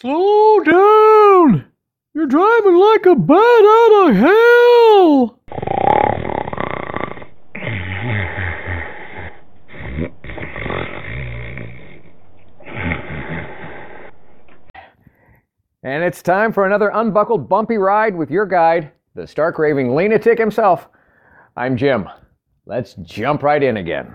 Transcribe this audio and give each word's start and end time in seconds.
Slow 0.00 0.60
down! 0.60 1.66
You're 2.14 2.24
driving 2.24 2.74
like 2.74 3.04
a 3.04 3.14
bat 3.14 3.36
out 3.36 4.08
of 4.08 4.16
hell! 4.16 5.38
And 15.82 16.02
it's 16.02 16.22
time 16.22 16.54
for 16.54 16.64
another 16.64 16.90
unbuckled 16.94 17.46
bumpy 17.46 17.76
ride 17.76 18.16
with 18.16 18.30
your 18.30 18.46
guide, 18.46 18.92
the 19.14 19.26
stark 19.26 19.58
raving 19.58 19.94
lunatic 19.94 20.38
himself. 20.38 20.88
I'm 21.58 21.76
Jim. 21.76 22.08
Let's 22.64 22.94
jump 23.02 23.42
right 23.42 23.62
in 23.62 23.76
again. 23.76 24.14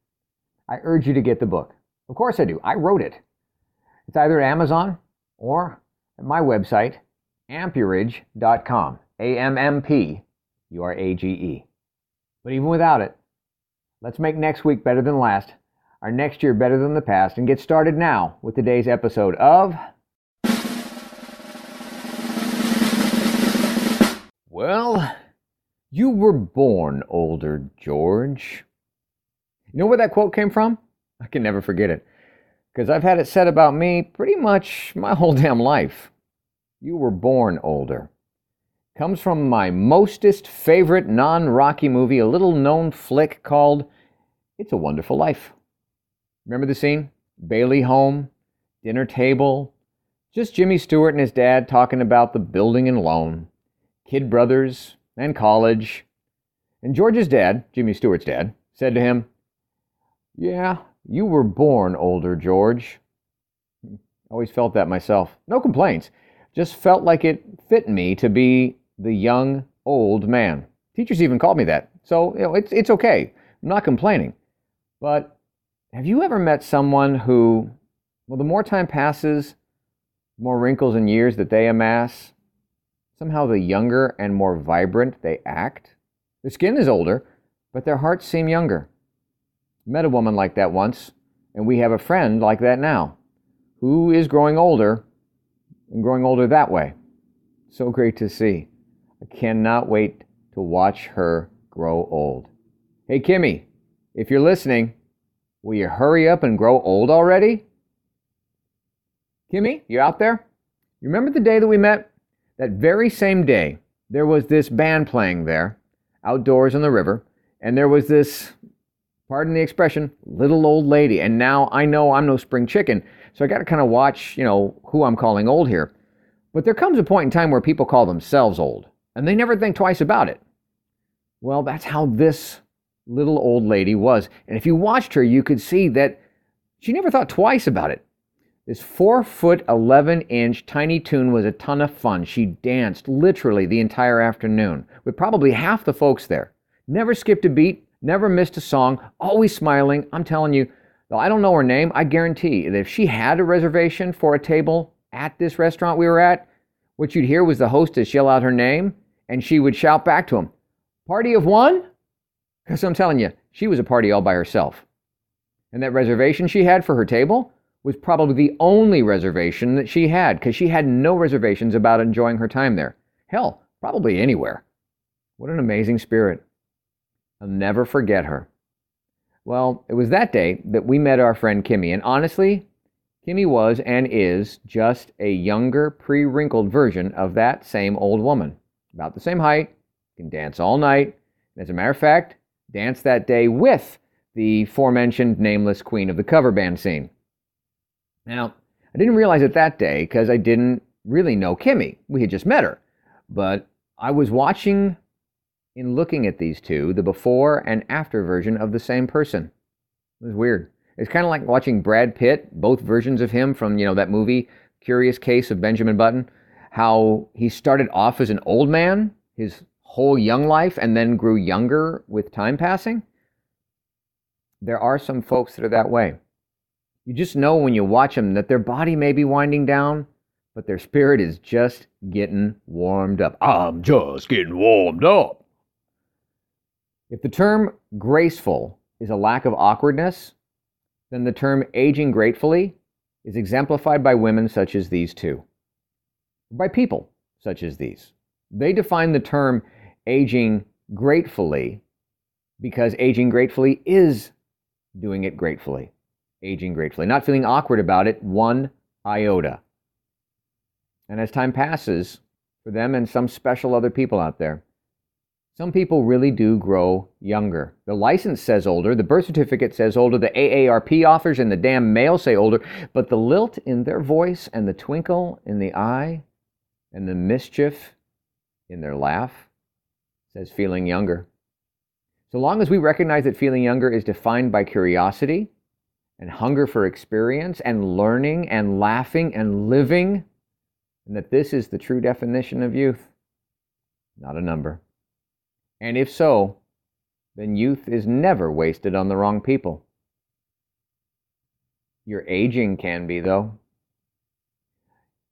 I 0.69 0.77
urge 0.83 1.07
you 1.07 1.13
to 1.13 1.21
get 1.21 1.39
the 1.39 1.45
book. 1.45 1.73
Of 2.09 2.15
course 2.15 2.39
I 2.39 2.45
do. 2.45 2.59
I 2.63 2.75
wrote 2.75 3.01
it. 3.01 3.13
It's 4.07 4.17
either 4.17 4.39
at 4.41 4.51
Amazon 4.51 4.97
or 5.37 5.81
at 6.17 6.25
my 6.25 6.39
website, 6.39 6.95
ammpurage.com. 7.49 8.99
A 9.19 9.37
M 9.37 9.57
M 9.57 9.81
P 9.83 10.23
U 10.71 10.83
R 10.83 10.93
A 10.93 11.13
G 11.13 11.27
E. 11.27 11.65
But 12.43 12.53
even 12.53 12.65
without 12.67 13.01
it, 13.01 13.15
let's 14.01 14.17
make 14.17 14.35
next 14.35 14.65
week 14.65 14.83
better 14.83 15.01
than 15.03 15.19
last, 15.19 15.53
our 16.01 16.11
next 16.11 16.41
year 16.41 16.55
better 16.55 16.79
than 16.79 16.95
the 16.95 17.01
past, 17.01 17.37
and 17.37 17.45
get 17.45 17.59
started 17.59 17.95
now 17.95 18.37
with 18.41 18.55
today's 18.55 18.87
episode 18.87 19.35
of. 19.35 19.75
Well, 24.49 25.15
you 25.91 26.09
were 26.09 26.33
born 26.33 27.03
older, 27.07 27.69
George. 27.79 28.65
You 29.73 29.79
know 29.79 29.85
where 29.85 29.97
that 29.97 30.11
quote 30.11 30.33
came 30.33 30.49
from? 30.49 30.77
I 31.21 31.27
can 31.27 31.43
never 31.43 31.61
forget 31.61 31.89
it. 31.89 32.05
Because 32.73 32.89
I've 32.89 33.03
had 33.03 33.19
it 33.19 33.27
said 33.27 33.47
about 33.47 33.73
me 33.73 34.01
pretty 34.01 34.35
much 34.35 34.93
my 34.95 35.13
whole 35.13 35.33
damn 35.35 35.59
life. 35.59 36.11
You 36.81 36.97
were 36.97 37.11
born 37.11 37.59
older. 37.63 38.09
Comes 38.97 39.19
from 39.21 39.47
my 39.47 39.71
mostest 39.71 40.47
favorite 40.47 41.07
non 41.07 41.47
Rocky 41.47 41.87
movie, 41.87 42.19
a 42.19 42.27
little 42.27 42.53
known 42.53 42.91
flick 42.91 43.41
called 43.43 43.85
It's 44.57 44.73
a 44.73 44.77
Wonderful 44.77 45.17
Life. 45.17 45.53
Remember 46.45 46.67
the 46.67 46.75
scene? 46.75 47.11
Bailey 47.47 47.81
home, 47.81 48.29
dinner 48.83 49.05
table, 49.05 49.73
just 50.33 50.53
Jimmy 50.53 50.77
Stewart 50.77 51.13
and 51.13 51.21
his 51.21 51.31
dad 51.31 51.67
talking 51.67 52.01
about 52.01 52.33
the 52.33 52.39
building 52.39 52.87
and 52.87 53.01
loan, 53.01 53.47
kid 54.07 54.29
brothers, 54.29 54.97
and 55.17 55.35
college. 55.35 56.05
And 56.83 56.95
George's 56.95 57.27
dad, 57.27 57.65
Jimmy 57.73 57.93
Stewart's 57.93 58.25
dad, 58.25 58.53
said 58.73 58.95
to 58.95 59.01
him, 59.01 59.25
Yeah, 60.41 60.77
you 61.07 61.25
were 61.27 61.43
born 61.43 61.95
older, 61.95 62.35
George. 62.35 62.97
Always 64.31 64.49
felt 64.49 64.73
that 64.73 64.87
myself. 64.87 65.37
No 65.47 65.59
complaints. 65.59 66.09
Just 66.55 66.77
felt 66.77 67.03
like 67.03 67.23
it 67.23 67.45
fit 67.69 67.87
me 67.87 68.15
to 68.15 68.27
be 68.27 68.77
the 68.97 69.13
young 69.13 69.65
old 69.85 70.27
man. 70.27 70.65
Teachers 70.95 71.21
even 71.21 71.37
called 71.37 71.57
me 71.57 71.63
that. 71.65 71.91
So, 72.03 72.33
you 72.33 72.41
know, 72.41 72.55
it's 72.55 72.71
it's 72.71 72.89
okay. 72.89 73.31
I'm 73.61 73.69
not 73.69 73.83
complaining. 73.83 74.33
But 74.99 75.37
have 75.93 76.07
you 76.07 76.23
ever 76.23 76.39
met 76.39 76.63
someone 76.63 77.13
who 77.13 77.69
well, 78.27 78.39
the 78.39 78.43
more 78.43 78.63
time 78.63 78.87
passes, 78.87 79.53
more 80.39 80.57
wrinkles 80.57 80.95
and 80.95 81.07
years 81.07 81.37
that 81.37 81.51
they 81.51 81.67
amass, 81.67 82.33
somehow 83.19 83.45
the 83.45 83.59
younger 83.59 84.15
and 84.17 84.33
more 84.33 84.57
vibrant 84.57 85.21
they 85.21 85.37
act? 85.45 85.97
Their 86.41 86.49
skin 86.49 86.77
is 86.77 86.87
older, 86.87 87.27
but 87.71 87.85
their 87.85 87.97
hearts 87.97 88.25
seem 88.25 88.47
younger. 88.47 88.89
Met 89.85 90.05
a 90.05 90.09
woman 90.09 90.35
like 90.35 90.55
that 90.55 90.71
once, 90.71 91.11
and 91.55 91.65
we 91.65 91.79
have 91.79 91.91
a 91.91 91.97
friend 91.97 92.39
like 92.39 92.59
that 92.59 92.79
now, 92.79 93.17
who 93.79 94.11
is 94.11 94.27
growing 94.27 94.57
older 94.57 95.03
and 95.91 96.03
growing 96.03 96.23
older 96.23 96.47
that 96.47 96.71
way. 96.71 96.93
So 97.69 97.89
great 97.89 98.17
to 98.17 98.29
see. 98.29 98.67
I 99.21 99.25
cannot 99.35 99.89
wait 99.89 100.23
to 100.53 100.61
watch 100.61 101.07
her 101.07 101.49
grow 101.69 102.07
old. 102.11 102.47
Hey, 103.07 103.19
Kimmy, 103.19 103.63
if 104.13 104.29
you're 104.29 104.39
listening, 104.39 104.93
will 105.63 105.75
you 105.75 105.87
hurry 105.87 106.29
up 106.29 106.43
and 106.43 106.57
grow 106.57 106.81
old 106.81 107.09
already? 107.09 107.65
Kimmy, 109.51 109.81
you 109.87 109.99
out 109.99 110.19
there? 110.19 110.45
You 111.01 111.09
remember 111.09 111.31
the 111.31 111.39
day 111.39 111.59
that 111.59 111.67
we 111.67 111.77
met? 111.77 112.11
That 112.57 112.71
very 112.71 113.09
same 113.09 113.45
day, 113.45 113.79
there 114.09 114.25
was 114.25 114.45
this 114.45 114.69
band 114.69 115.07
playing 115.07 115.45
there, 115.45 115.77
outdoors 116.23 116.75
on 116.75 116.81
the 116.81 116.91
river, 116.91 117.23
and 117.59 117.77
there 117.77 117.89
was 117.89 118.07
this 118.07 118.51
pardon 119.31 119.53
the 119.53 119.61
expression, 119.61 120.11
little 120.25 120.65
old 120.65 120.85
lady. 120.85 121.21
And 121.21 121.37
now 121.37 121.69
I 121.71 121.85
know 121.85 122.11
I'm 122.11 122.25
no 122.25 122.35
spring 122.35 122.67
chicken, 122.67 123.01
so 123.33 123.45
I 123.45 123.47
got 123.47 123.59
to 123.59 123.65
kind 123.65 123.79
of 123.79 123.87
watch, 123.87 124.37
you 124.37 124.43
know, 124.43 124.77
who 124.87 125.05
I'm 125.05 125.15
calling 125.15 125.47
old 125.47 125.69
here. 125.69 125.93
But 126.53 126.65
there 126.65 126.73
comes 126.73 126.99
a 126.99 127.03
point 127.03 127.27
in 127.27 127.31
time 127.31 127.49
where 127.49 127.61
people 127.61 127.85
call 127.85 128.05
themselves 128.05 128.59
old, 128.59 128.89
and 129.15 129.25
they 129.25 129.33
never 129.33 129.55
think 129.55 129.77
twice 129.77 130.01
about 130.01 130.27
it. 130.27 130.41
Well, 131.39 131.63
that's 131.63 131.85
how 131.85 132.07
this 132.07 132.59
little 133.07 133.37
old 133.37 133.63
lady 133.63 133.95
was. 133.95 134.27
And 134.49 134.57
if 134.57 134.65
you 134.65 134.75
watched 134.75 135.13
her, 135.13 135.23
you 135.23 135.43
could 135.43 135.61
see 135.61 135.87
that 135.87 136.19
she 136.81 136.91
never 136.91 137.09
thought 137.09 137.29
twice 137.29 137.67
about 137.67 137.89
it. 137.89 138.05
This 138.67 138.81
four 138.81 139.23
foot, 139.23 139.63
11 139.69 140.23
inch 140.23 140.65
tiny 140.65 140.99
tune 140.99 141.31
was 141.31 141.45
a 141.45 141.53
ton 141.53 141.79
of 141.79 141.93
fun. 141.93 142.25
She 142.25 142.47
danced 142.47 143.07
literally 143.07 143.65
the 143.65 143.79
entire 143.79 144.19
afternoon 144.19 144.89
with 145.05 145.15
probably 145.15 145.51
half 145.51 145.85
the 145.85 145.93
folks 145.93 146.27
there. 146.27 146.51
Never 146.85 147.13
skipped 147.13 147.45
a 147.45 147.49
beat, 147.49 147.87
never 148.01 148.29
missed 148.29 148.57
a 148.57 148.61
song, 148.61 148.99
always 149.19 149.55
smiling. 149.55 150.07
I'm 150.11 150.23
telling 150.23 150.53
you, 150.53 150.71
though 151.09 151.19
I 151.19 151.29
don't 151.29 151.41
know 151.41 151.53
her 151.53 151.63
name, 151.63 151.91
I 151.93 152.03
guarantee 152.03 152.69
that 152.69 152.77
if 152.77 152.87
she 152.87 153.05
had 153.05 153.39
a 153.39 153.43
reservation 153.43 154.13
for 154.13 154.35
a 154.35 154.39
table 154.39 154.93
at 155.11 155.37
this 155.37 155.59
restaurant 155.59 155.99
we 155.99 156.07
were 156.07 156.19
at, 156.19 156.47
what 156.95 157.15
you'd 157.15 157.25
hear 157.25 157.43
was 157.43 157.57
the 157.57 157.69
hostess 157.69 158.13
yell 158.13 158.29
out 158.29 158.43
her 158.43 158.51
name 158.51 158.95
and 159.29 159.43
she 159.43 159.59
would 159.59 159.75
shout 159.75 160.05
back 160.05 160.27
to 160.27 160.37
him, 160.37 160.49
Party 161.07 161.33
of 161.33 161.45
one? 161.45 161.83
Because 162.63 162.83
I'm 162.83 162.93
telling 162.93 163.19
you, 163.19 163.31
she 163.51 163.67
was 163.67 163.79
a 163.79 163.83
party 163.83 164.11
all 164.11 164.21
by 164.21 164.33
herself. 164.33 164.85
And 165.73 165.81
that 165.83 165.93
reservation 165.93 166.47
she 166.47 166.63
had 166.63 166.85
for 166.85 166.95
her 166.95 167.05
table 167.05 167.51
was 167.83 167.95
probably 167.95 168.35
the 168.35 168.55
only 168.59 169.01
reservation 169.01 169.75
that 169.75 169.89
she 169.89 170.07
had 170.07 170.39
because 170.39 170.55
she 170.55 170.67
had 170.67 170.85
no 170.85 171.15
reservations 171.15 171.75
about 171.75 171.99
enjoying 171.99 172.37
her 172.37 172.47
time 172.47 172.75
there. 172.75 172.95
Hell, 173.27 173.61
probably 173.79 174.19
anywhere. 174.19 174.63
What 175.37 175.49
an 175.49 175.59
amazing 175.59 175.97
spirit. 175.97 176.43
I'll 177.41 177.47
never 177.47 177.85
forget 177.85 178.25
her. 178.25 178.47
Well, 179.43 179.83
it 179.89 179.95
was 179.95 180.09
that 180.09 180.31
day 180.31 180.61
that 180.65 180.85
we 180.85 180.99
met 180.99 181.19
our 181.19 181.33
friend 181.33 181.65
Kimmy, 181.65 181.93
and 181.93 182.03
honestly, 182.03 182.67
Kimmy 183.27 183.47
was 183.47 183.79
and 183.79 184.07
is 184.07 184.59
just 184.65 185.11
a 185.19 185.31
younger, 185.31 185.89
pre 185.89 186.25
wrinkled 186.25 186.71
version 186.71 187.11
of 187.13 187.33
that 187.33 187.65
same 187.65 187.97
old 187.97 188.21
woman. 188.21 188.55
About 188.93 189.15
the 189.15 189.19
same 189.19 189.39
height, 189.39 189.73
can 190.17 190.29
dance 190.29 190.59
all 190.59 190.77
night, 190.77 191.17
and 191.55 191.63
as 191.63 191.69
a 191.69 191.73
matter 191.73 191.89
of 191.89 191.97
fact, 191.97 192.35
danced 192.71 193.03
that 193.03 193.25
day 193.25 193.47
with 193.47 193.97
the 194.35 194.63
aforementioned 194.63 195.39
nameless 195.39 195.81
queen 195.81 196.09
of 196.09 196.17
the 196.17 196.23
cover 196.23 196.51
band 196.51 196.79
scene. 196.79 197.09
Now, 198.25 198.53
I 198.93 198.97
didn't 198.97 199.15
realize 199.15 199.41
it 199.41 199.53
that 199.53 199.79
day 199.79 200.03
because 200.03 200.29
I 200.29 200.37
didn't 200.37 200.83
really 201.05 201.35
know 201.35 201.55
Kimmy. 201.55 201.97
We 202.07 202.21
had 202.21 202.29
just 202.29 202.45
met 202.45 202.63
her. 202.63 202.79
But 203.29 203.67
I 203.97 204.11
was 204.11 204.29
watching 204.29 204.97
in 205.75 205.95
looking 205.95 206.27
at 206.27 206.37
these 206.37 206.59
two, 206.59 206.93
the 206.93 207.03
before 207.03 207.59
and 207.67 207.83
after 207.89 208.23
version 208.23 208.57
of 208.57 208.71
the 208.71 208.79
same 208.79 209.07
person. 209.07 209.51
It 210.21 210.25
was 210.25 210.35
weird. 210.35 210.71
It's 210.97 211.09
kind 211.09 211.25
of 211.25 211.29
like 211.29 211.47
watching 211.47 211.81
Brad 211.81 212.15
Pitt, 212.15 212.49
both 212.59 212.81
versions 212.81 213.21
of 213.21 213.31
him 213.31 213.53
from, 213.53 213.77
you 213.77 213.85
know, 213.85 213.95
that 213.95 214.09
movie 214.09 214.49
Curious 214.81 215.17
Case 215.17 215.51
of 215.51 215.61
Benjamin 215.61 215.97
Button, 215.97 216.29
how 216.71 217.27
he 217.33 217.49
started 217.49 217.87
off 217.93 218.21
as 218.21 218.29
an 218.29 218.39
old 218.45 218.69
man 218.69 219.13
his 219.35 219.63
whole 219.81 220.17
young 220.17 220.47
life 220.47 220.77
and 220.81 220.95
then 220.95 221.17
grew 221.17 221.35
younger 221.35 222.03
with 222.07 222.31
time 222.31 222.57
passing. 222.57 223.03
There 224.61 224.79
are 224.79 224.99
some 224.99 225.21
folks 225.21 225.55
that 225.55 225.65
are 225.65 225.69
that 225.69 225.89
way. 225.89 226.15
You 227.05 227.13
just 227.13 227.35
know 227.35 227.55
when 227.55 227.73
you 227.73 227.83
watch 227.83 228.15
them 228.15 228.35
that 228.35 228.47
their 228.47 228.59
body 228.59 228.95
may 228.95 229.11
be 229.11 229.25
winding 229.25 229.65
down, 229.65 230.05
but 230.53 230.67
their 230.67 230.77
spirit 230.79 231.19
is 231.19 231.39
just 231.39 231.87
getting 232.09 232.55
warmed 232.67 233.21
up. 233.21 233.37
I'm 233.41 233.81
just 233.81 234.29
getting 234.29 234.57
warmed 234.57 235.03
up. 235.03 235.40
If 237.11 237.21
the 237.21 237.29
term 237.29 237.73
graceful 237.97 238.79
is 239.01 239.09
a 239.09 239.15
lack 239.17 239.43
of 239.43 239.53
awkwardness, 239.53 240.31
then 241.11 241.25
the 241.25 241.33
term 241.33 241.65
aging 241.73 242.11
gratefully 242.11 242.77
is 243.25 243.35
exemplified 243.35 244.01
by 244.01 244.15
women 244.15 244.47
such 244.47 244.75
as 244.75 244.87
these 244.87 245.13
two, 245.13 245.43
by 246.51 246.69
people 246.69 247.09
such 247.39 247.63
as 247.63 247.75
these. 247.75 248.13
They 248.49 248.71
define 248.71 249.11
the 249.11 249.19
term 249.19 249.61
aging 250.07 250.63
gratefully 250.93 251.81
because 252.61 252.95
aging 252.97 253.29
gratefully 253.29 253.81
is 253.85 254.31
doing 254.97 255.25
it 255.25 255.35
gratefully, 255.35 255.91
aging 256.41 256.73
gratefully, 256.73 257.07
not 257.07 257.25
feeling 257.25 257.43
awkward 257.43 257.81
about 257.81 258.07
it 258.07 258.23
one 258.23 258.69
iota. 259.05 259.59
And 261.09 261.19
as 261.19 261.29
time 261.29 261.51
passes, 261.51 262.21
for 262.63 262.71
them 262.71 262.95
and 262.95 263.09
some 263.09 263.27
special 263.27 263.75
other 263.75 263.89
people 263.89 264.19
out 264.19 264.39
there, 264.39 264.63
some 265.57 265.71
people 265.71 266.05
really 266.05 266.31
do 266.31 266.57
grow 266.57 267.09
younger. 267.19 267.75
The 267.85 267.93
license 267.93 268.41
says 268.41 268.65
older, 268.65 268.95
the 268.95 269.03
birth 269.03 269.25
certificate 269.25 269.75
says 269.75 269.97
older, 269.97 270.17
the 270.17 270.29
AARP 270.29 271.07
offers 271.07 271.39
and 271.39 271.51
the 271.51 271.57
damn 271.57 271.93
mail 271.93 272.17
say 272.17 272.35
older, 272.35 272.63
but 272.93 273.09
the 273.09 273.17
lilt 273.17 273.57
in 273.59 273.83
their 273.83 274.01
voice 274.01 274.49
and 274.53 274.67
the 274.67 274.73
twinkle 274.73 275.39
in 275.45 275.59
the 275.59 275.75
eye 275.75 276.23
and 276.93 277.07
the 277.07 277.15
mischief 277.15 277.93
in 278.69 278.81
their 278.81 278.95
laugh 278.95 279.49
says 280.33 280.49
feeling 280.49 280.87
younger. 280.87 281.27
So 282.31 282.39
long 282.39 282.61
as 282.61 282.69
we 282.69 282.77
recognize 282.77 283.25
that 283.25 283.35
feeling 283.35 283.61
younger 283.61 283.91
is 283.91 284.05
defined 284.05 284.53
by 284.53 284.63
curiosity 284.63 285.49
and 286.17 286.29
hunger 286.29 286.65
for 286.65 286.85
experience 286.85 287.59
and 287.59 287.97
learning 287.97 288.47
and 288.47 288.79
laughing 288.79 289.35
and 289.35 289.69
living, 289.69 290.23
and 291.05 291.15
that 291.17 291.29
this 291.29 291.51
is 291.51 291.67
the 291.67 291.77
true 291.77 291.99
definition 291.99 292.63
of 292.63 292.73
youth, 292.73 293.09
not 294.17 294.37
a 294.37 294.41
number. 294.41 294.79
And 295.81 295.97
if 295.97 296.11
so, 296.11 296.57
then 297.35 297.55
youth 297.55 297.89
is 297.89 298.05
never 298.05 298.51
wasted 298.51 298.93
on 298.93 299.09
the 299.09 299.17
wrong 299.17 299.41
people. 299.41 299.83
Your 302.05 302.23
aging 302.27 302.77
can 302.77 303.07
be, 303.07 303.19
though. 303.19 303.57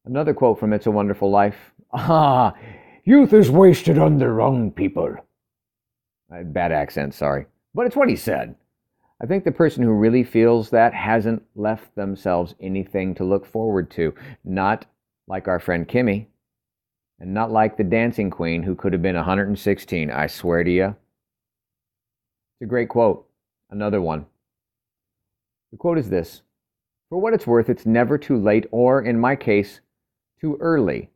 Another 0.06 0.34
quote 0.34 0.60
from 0.60 0.74
It's 0.74 0.88
a 0.88 0.92
Wonderful 0.92 1.30
Life 1.30 1.72
Ah, 1.94 2.56
youth 3.04 3.31
is 3.31 3.51
wasted 3.51 4.00
on 4.00 4.18
the 4.18 4.28
wrong 4.28 4.72
people. 4.72 5.16
Bad 6.30 6.72
accent, 6.72 7.13
sorry. 7.13 7.46
But 7.75 7.86
it's 7.86 7.96
what 7.96 8.10
he 8.10 8.16
said. 8.16 8.56
I 9.22 9.28
think 9.28 9.44
the 9.44 9.51
person 9.51 9.84
who 9.84 9.92
really 9.92 10.24
feels 10.24 10.72
that 10.72 10.96
hasn't 10.96 11.44
left 11.56 11.94
themselves 11.96 12.56
anything 12.60 13.13
to 13.16 13.24
look 13.24 13.46
forward 13.46 13.92
to. 13.92 14.16
Not 14.44 14.86
like 15.28 15.48
our 15.48 15.60
friend 15.60 15.88
Kimmy, 15.88 16.25
and 17.19 17.33
not 17.33 17.51
like 17.51 17.77
the 17.77 17.83
dancing 17.83 18.30
queen 18.30 18.63
who 18.63 18.75
could 18.75 18.94
have 18.94 19.01
been 19.01 19.16
116, 19.16 20.12
I 20.12 20.27
swear 20.27 20.63
to 20.63 20.71
you. 20.71 20.86
It's 20.86 22.63
a 22.63 22.66
great 22.66 22.89
quote. 22.89 23.27
Another 23.69 24.01
one. 24.01 24.25
The 25.71 25.77
quote 25.77 25.98
is 25.98 26.10
this 26.10 26.42
For 27.10 27.19
what 27.19 27.33
it's 27.33 27.48
worth, 27.48 27.69
it's 27.69 27.86
never 27.86 28.18
too 28.18 28.38
late, 28.38 28.68
or 28.71 29.01
in 29.01 29.19
my 29.19 29.36
case, 29.36 29.81
too 30.39 30.57
early 30.60 31.10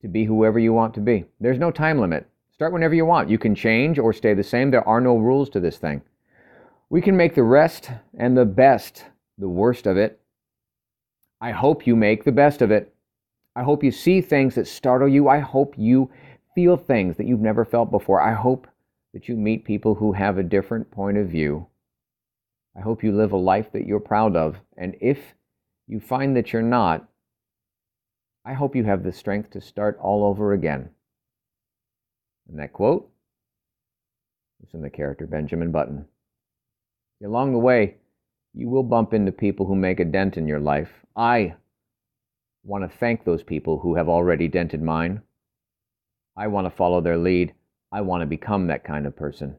to 0.00 0.08
be 0.08 0.24
whoever 0.24 0.58
you 0.58 0.72
want 0.72 0.94
to 0.94 1.00
be. 1.00 1.24
There's 1.40 1.58
no 1.58 1.70
time 1.70 1.98
limit. 1.98 2.28
Start 2.52 2.72
whenever 2.72 2.94
you 2.94 3.04
want. 3.04 3.28
You 3.28 3.38
can 3.38 3.54
change 3.54 3.98
or 3.98 4.12
stay 4.12 4.34
the 4.34 4.42
same. 4.42 4.70
There 4.70 4.86
are 4.86 5.00
no 5.00 5.16
rules 5.16 5.48
to 5.50 5.60
this 5.60 5.78
thing. 5.78 6.02
We 6.90 7.00
can 7.00 7.16
make 7.16 7.34
the 7.34 7.42
rest 7.42 7.90
and 8.16 8.36
the 8.36 8.44
best 8.44 9.04
the 9.38 9.48
worst 9.48 9.86
of 9.86 9.96
it. 9.96 10.20
I 11.40 11.52
hope 11.52 11.86
you 11.86 11.94
make 11.94 12.24
the 12.24 12.32
best 12.32 12.60
of 12.60 12.70
it. 12.70 12.92
I 13.58 13.64
hope 13.64 13.82
you 13.82 13.90
see 13.90 14.20
things 14.20 14.54
that 14.54 14.68
startle 14.68 15.08
you. 15.08 15.26
I 15.26 15.40
hope 15.40 15.74
you 15.76 16.12
feel 16.54 16.76
things 16.76 17.16
that 17.16 17.26
you've 17.26 17.40
never 17.40 17.64
felt 17.64 17.90
before. 17.90 18.20
I 18.20 18.32
hope 18.32 18.68
that 19.12 19.28
you 19.28 19.34
meet 19.34 19.64
people 19.64 19.96
who 19.96 20.12
have 20.12 20.38
a 20.38 20.44
different 20.44 20.92
point 20.92 21.18
of 21.18 21.26
view. 21.26 21.66
I 22.76 22.80
hope 22.82 23.02
you 23.02 23.10
live 23.10 23.32
a 23.32 23.36
life 23.36 23.72
that 23.72 23.84
you're 23.84 23.98
proud 23.98 24.36
of. 24.36 24.60
And 24.76 24.94
if 25.00 25.34
you 25.88 25.98
find 25.98 26.36
that 26.36 26.52
you're 26.52 26.62
not, 26.62 27.08
I 28.44 28.52
hope 28.52 28.76
you 28.76 28.84
have 28.84 29.02
the 29.02 29.12
strength 29.12 29.50
to 29.50 29.60
start 29.60 29.98
all 30.00 30.22
over 30.22 30.52
again. 30.52 30.90
And 32.48 32.60
that 32.60 32.72
quote 32.72 33.10
is 34.62 34.70
from 34.70 34.82
the 34.82 34.90
character 34.90 35.26
Benjamin 35.26 35.72
Button. 35.72 36.06
Along 37.24 37.50
the 37.50 37.58
way, 37.58 37.96
you 38.54 38.68
will 38.68 38.84
bump 38.84 39.12
into 39.12 39.32
people 39.32 39.66
who 39.66 39.74
make 39.74 39.98
a 39.98 40.04
dent 40.04 40.36
in 40.36 40.46
your 40.46 40.60
life. 40.60 40.92
I 41.16 41.56
want 42.68 42.84
to 42.84 42.98
thank 42.98 43.24
those 43.24 43.42
people 43.42 43.78
who 43.78 43.94
have 43.94 44.10
already 44.10 44.46
dented 44.46 44.82
mine. 44.82 45.22
I 46.36 46.48
want 46.48 46.66
to 46.66 46.70
follow 46.70 47.00
their 47.00 47.16
lead. 47.16 47.54
I 47.90 48.02
want 48.02 48.20
to 48.20 48.26
become 48.26 48.66
that 48.66 48.84
kind 48.84 49.06
of 49.06 49.16
person. 49.16 49.56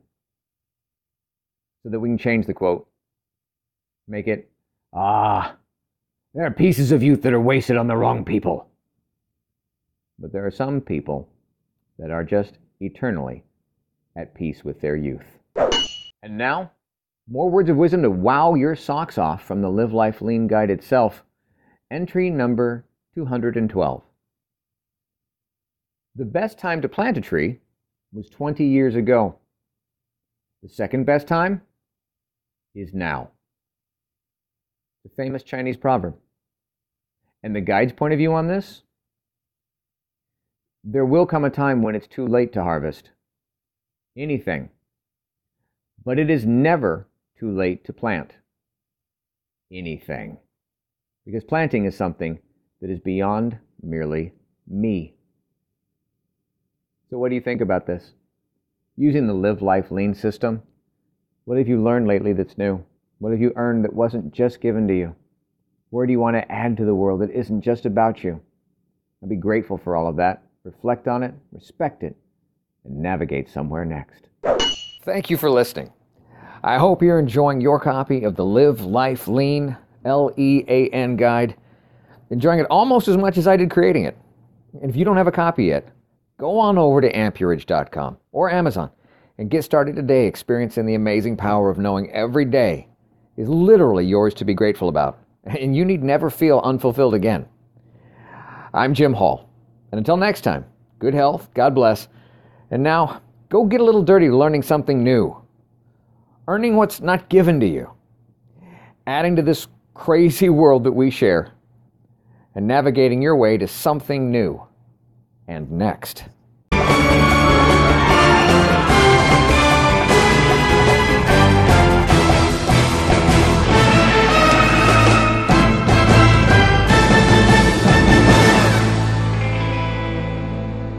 So 1.82 1.90
that 1.90 2.00
we 2.00 2.10
can 2.10 2.20
change 2.20 2.46
the 2.46 2.54
quote. 2.54 2.88
Make 4.08 4.28
it, 4.28 4.52
ah, 4.94 5.56
there 6.36 6.46
are 6.46 6.52
pieces 6.52 6.92
of 6.92 7.02
youth 7.02 7.24
that 7.24 7.34
are 7.34 7.42
wasted 7.42 7.78
on 7.78 7.88
the 7.88 7.98
wrong 7.98 8.24
people. 8.24 8.68
But 10.20 10.32
there 10.32 10.46
are 10.46 10.52
some 10.52 10.80
people 10.80 11.30
that 11.98 12.12
are 12.12 12.24
just 12.24 12.60
eternally 12.80 13.44
at 14.16 14.36
peace 14.36 14.64
with 14.64 14.82
their 14.82 14.96
youth. 14.96 15.40
And 16.22 16.38
now, 16.38 16.72
more 17.28 17.50
words 17.50 17.70
of 17.70 17.78
wisdom 17.78 18.04
to 18.04 18.12
wow 18.12 18.54
your 18.54 18.76
socks 18.76 19.18
off 19.18 19.44
from 19.44 19.62
the 19.62 19.70
Live 19.70 19.94
Life 19.94 20.22
Lean 20.22 20.48
Guide 20.48 20.70
itself. 20.70 21.24
Entry 21.90 22.30
number 22.30 22.86
212. 23.16 24.04
The 26.16 26.26
best 26.26 26.58
time 26.58 26.82
to 26.82 26.90
plant 26.90 27.18
a 27.18 27.22
tree 27.22 27.60
was 28.12 28.30
20 28.30 28.64
years 28.66 28.96
ago. 28.96 29.36
The 30.64 30.70
second 30.70 31.06
best 31.06 31.28
time 31.28 31.62
is 32.76 32.94
now. 32.94 33.30
The 35.04 35.12
famous 35.16 35.44
Chinese 35.44 35.78
proverb. 35.78 36.16
And 37.42 37.56
the 37.56 37.62
guide's 37.62 37.94
point 37.94 38.14
of 38.14 38.20
view 38.20 38.34
on 38.34 38.48
this? 38.48 38.82
There 40.84 41.06
will 41.06 41.26
come 41.26 41.46
a 41.46 41.50
time 41.50 41.82
when 41.82 41.96
it's 41.96 42.08
too 42.08 42.28
late 42.28 42.54
to 42.54 42.64
harvest 42.64 43.12
anything, 44.18 44.70
but 46.04 46.20
it 46.20 46.30
is 46.30 46.46
never 46.46 47.08
too 47.38 47.52
late 47.52 47.86
to 47.86 47.94
plant 47.94 48.33
anything. 49.72 50.38
Because 51.26 51.44
planting 51.44 51.86
is 51.86 51.95
something 51.95 52.40
that 52.81 52.90
is 52.90 53.00
beyond 53.00 53.57
merely 53.81 54.33
me. 54.68 55.14
So, 57.09 57.18
what 57.18 57.30
do 57.30 57.36
you 57.36 57.42
think 57.42 57.62
about 57.62 57.88
this? 57.88 58.12
Using 58.95 59.28
the 59.28 59.33
Live 59.33 59.62
Life 59.62 59.92
Lean 59.92 60.14
system, 60.14 60.62
what 61.45 61.57
have 61.57 61.68
you 61.68 61.81
learned 61.81 62.07
lately 62.07 62.33
that's 62.33 62.57
new? 62.57 62.83
What 63.19 63.31
have 63.31 63.42
you 63.42 63.54
earned 63.56 63.83
that 63.86 63.94
wasn't 63.94 64.33
just 64.33 64.62
given 64.62 64.88
to 64.88 64.95
you? 64.95 65.16
Where 65.90 66.06
do 66.06 66.12
you 66.12 66.19
want 66.19 66.36
to 66.36 66.52
add 66.52 66.78
to 66.78 66.86
the 66.86 66.95
world 66.95 67.21
that 67.21 67.31
isn't 67.31 67.62
just 67.62 67.86
about 67.86 68.24
you? 68.24 68.42
I'd 69.24 69.30
be 69.30 69.36
grateful 69.36 69.78
for 69.78 69.95
all 69.95 70.07
of 70.07 70.18
that 70.18 70.44
reflect 70.64 71.07
on 71.07 71.24
it, 71.24 71.33
respect 71.52 72.04
it, 72.04 72.16
and 72.86 73.02
navigate 73.02 73.50
somewhere 73.50 73.86
next. 73.86 74.28
Thank 75.04 75.30
you 75.30 75.38
for 75.38 75.50
listening. 75.50 75.92
I 76.64 76.78
hope 76.78 77.02
you're 77.02 77.19
enjoying 77.19 77.62
your 77.62 77.80
copy 77.80 78.24
of 78.24 78.36
the 78.36 78.45
Live 78.45 78.81
Life 78.81 79.28
Lean 79.28 79.78
L 80.06 80.31
E 80.38 80.64
A 80.68 80.90
N 80.90 81.16
guide, 81.16 81.56
enjoying 82.30 82.59
it 82.59 82.68
almost 82.69 83.07
as 83.07 83.18
much 83.18 83.38
as 83.38 83.48
I 83.48 83.57
did 83.57 83.69
creating 83.71 84.06
it. 84.06 84.18
And 84.81 84.90
if 84.90 84.95
you 84.95 85.06
don't 85.06 85.18
have 85.18 85.28
a 85.28 85.31
copy 85.31 85.66
yet, 85.66 85.88
go 86.38 86.59
on 86.59 86.78
over 86.78 87.02
to 87.02 87.12
ammpurage.com 87.12 88.18
or 88.31 88.52
Amazon 88.52 88.92
and 89.38 89.50
get 89.50 89.64
started 89.64 89.95
today 89.95 90.28
experiencing 90.28 90.86
the 90.86 90.95
amazing 90.95 91.38
power 91.38 91.69
of 91.69 91.78
knowing 91.78 92.12
every 92.12 92.45
day 92.45 92.88
is 93.38 93.48
literally 93.48 94.06
yours 94.06 94.33
to 94.33 94.45
be 94.45 94.54
grateful 94.54 94.90
about, 94.90 95.18
and 95.45 95.76
you 95.76 95.86
need 95.86 96.04
never 96.04 96.30
feel 96.30 96.59
unfulfilled 96.64 97.14
again. 97.14 97.48
I'm 98.74 98.94
Jim 98.94 99.14
Hall. 99.14 99.50
And 99.92 99.98
until 99.98 100.18
next 100.18 100.42
time, 100.42 100.66
good 101.00 101.14
health, 101.14 101.50
God 101.54 101.74
bless. 101.74 102.07
And 102.69 102.83
now, 102.83 103.21
go 103.48 103.66
get 103.66 103.81
a 103.81 103.83
little 103.83 104.04
dirty 104.04 104.30
learning 104.30 104.62
something 104.62 105.04
new, 105.04 105.42
earning 106.48 106.76
what's 106.76 107.02
not 107.02 107.30
given 107.30 107.59
to 107.62 107.66
you, 107.66 107.92
adding 109.07 109.36
to 109.38 109.42
this 109.42 109.68
crazy 109.95 110.50
world 110.50 110.83
that 110.83 110.92
we 110.92 111.09
share, 111.09 111.52
and 112.56 112.68
navigating 112.68 113.22
your 113.22 113.36
way 113.36 113.58
to 113.58 113.68
something 113.68 114.32
new 114.32 114.62
and 115.48 115.72
next. 115.72 116.26